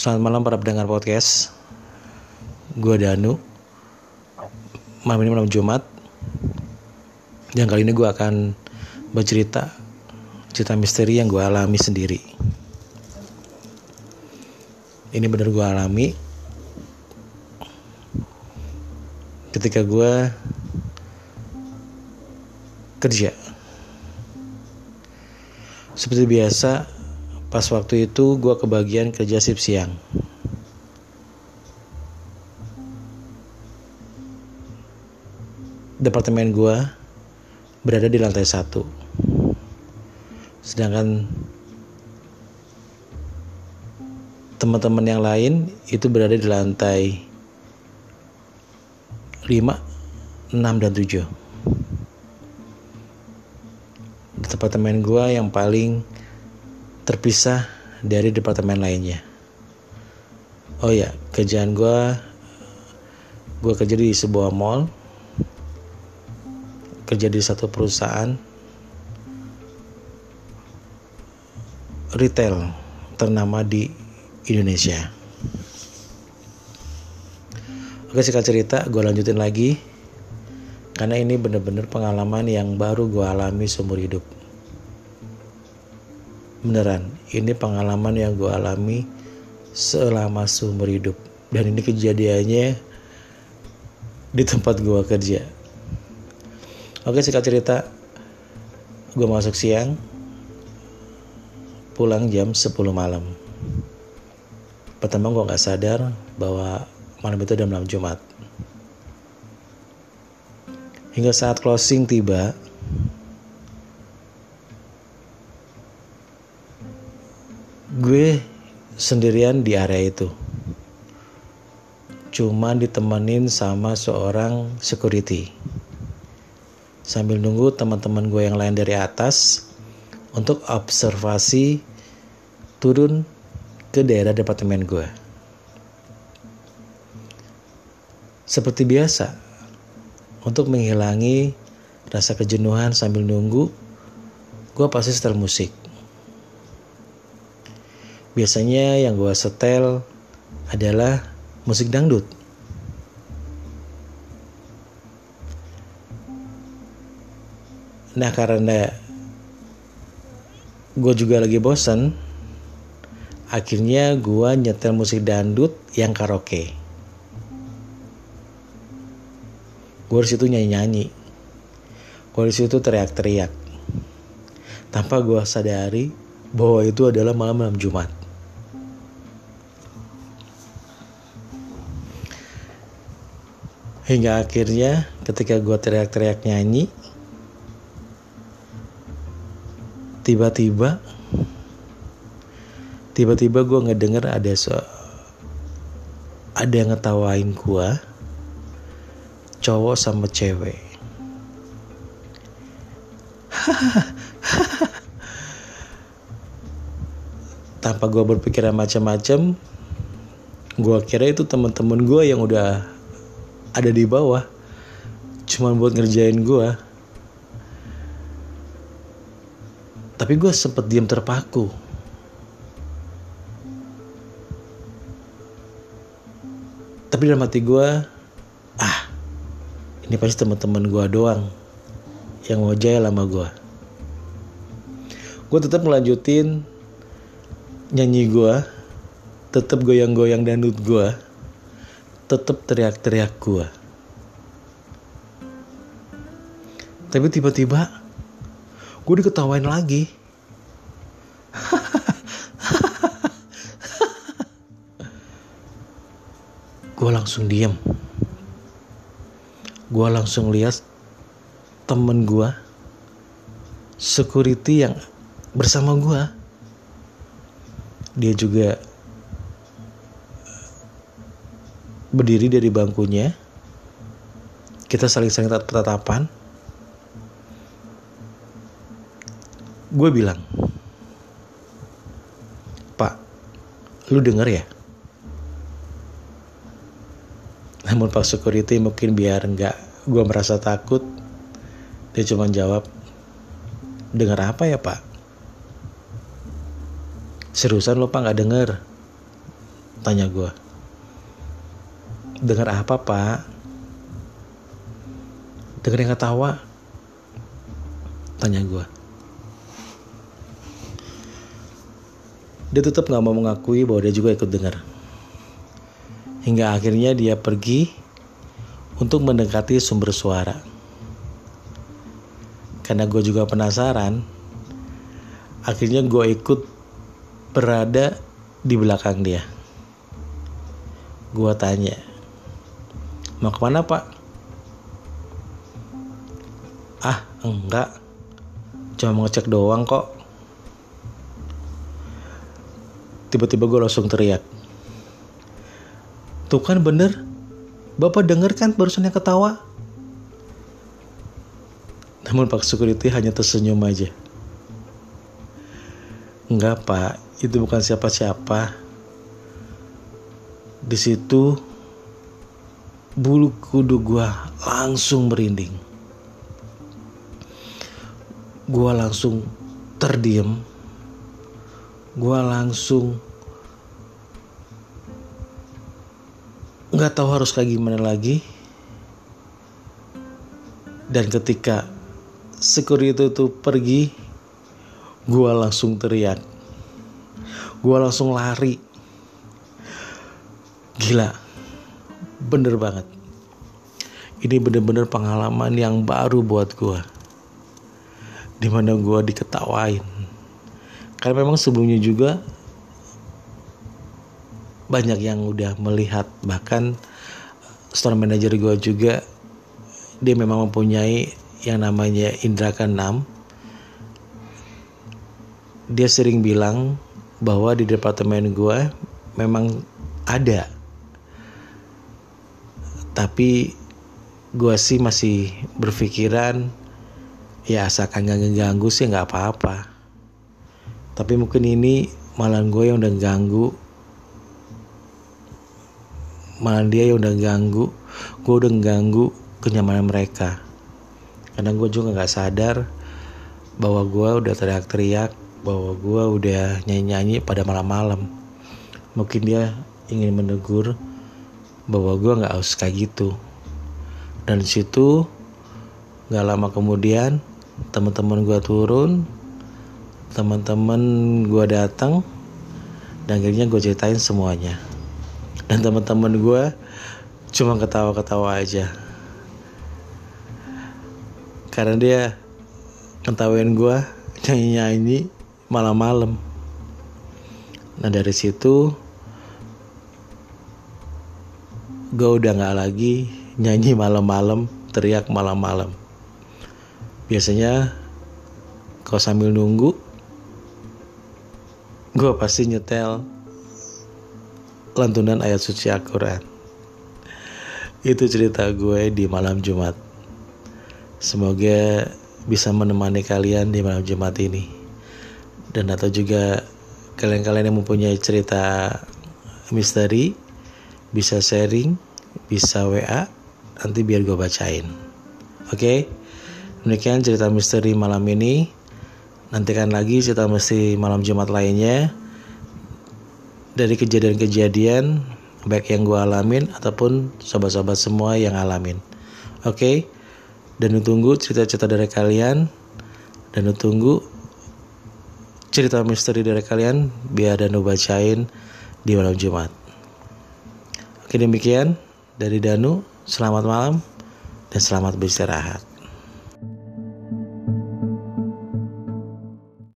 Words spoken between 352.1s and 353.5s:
Namun Pak Security hanya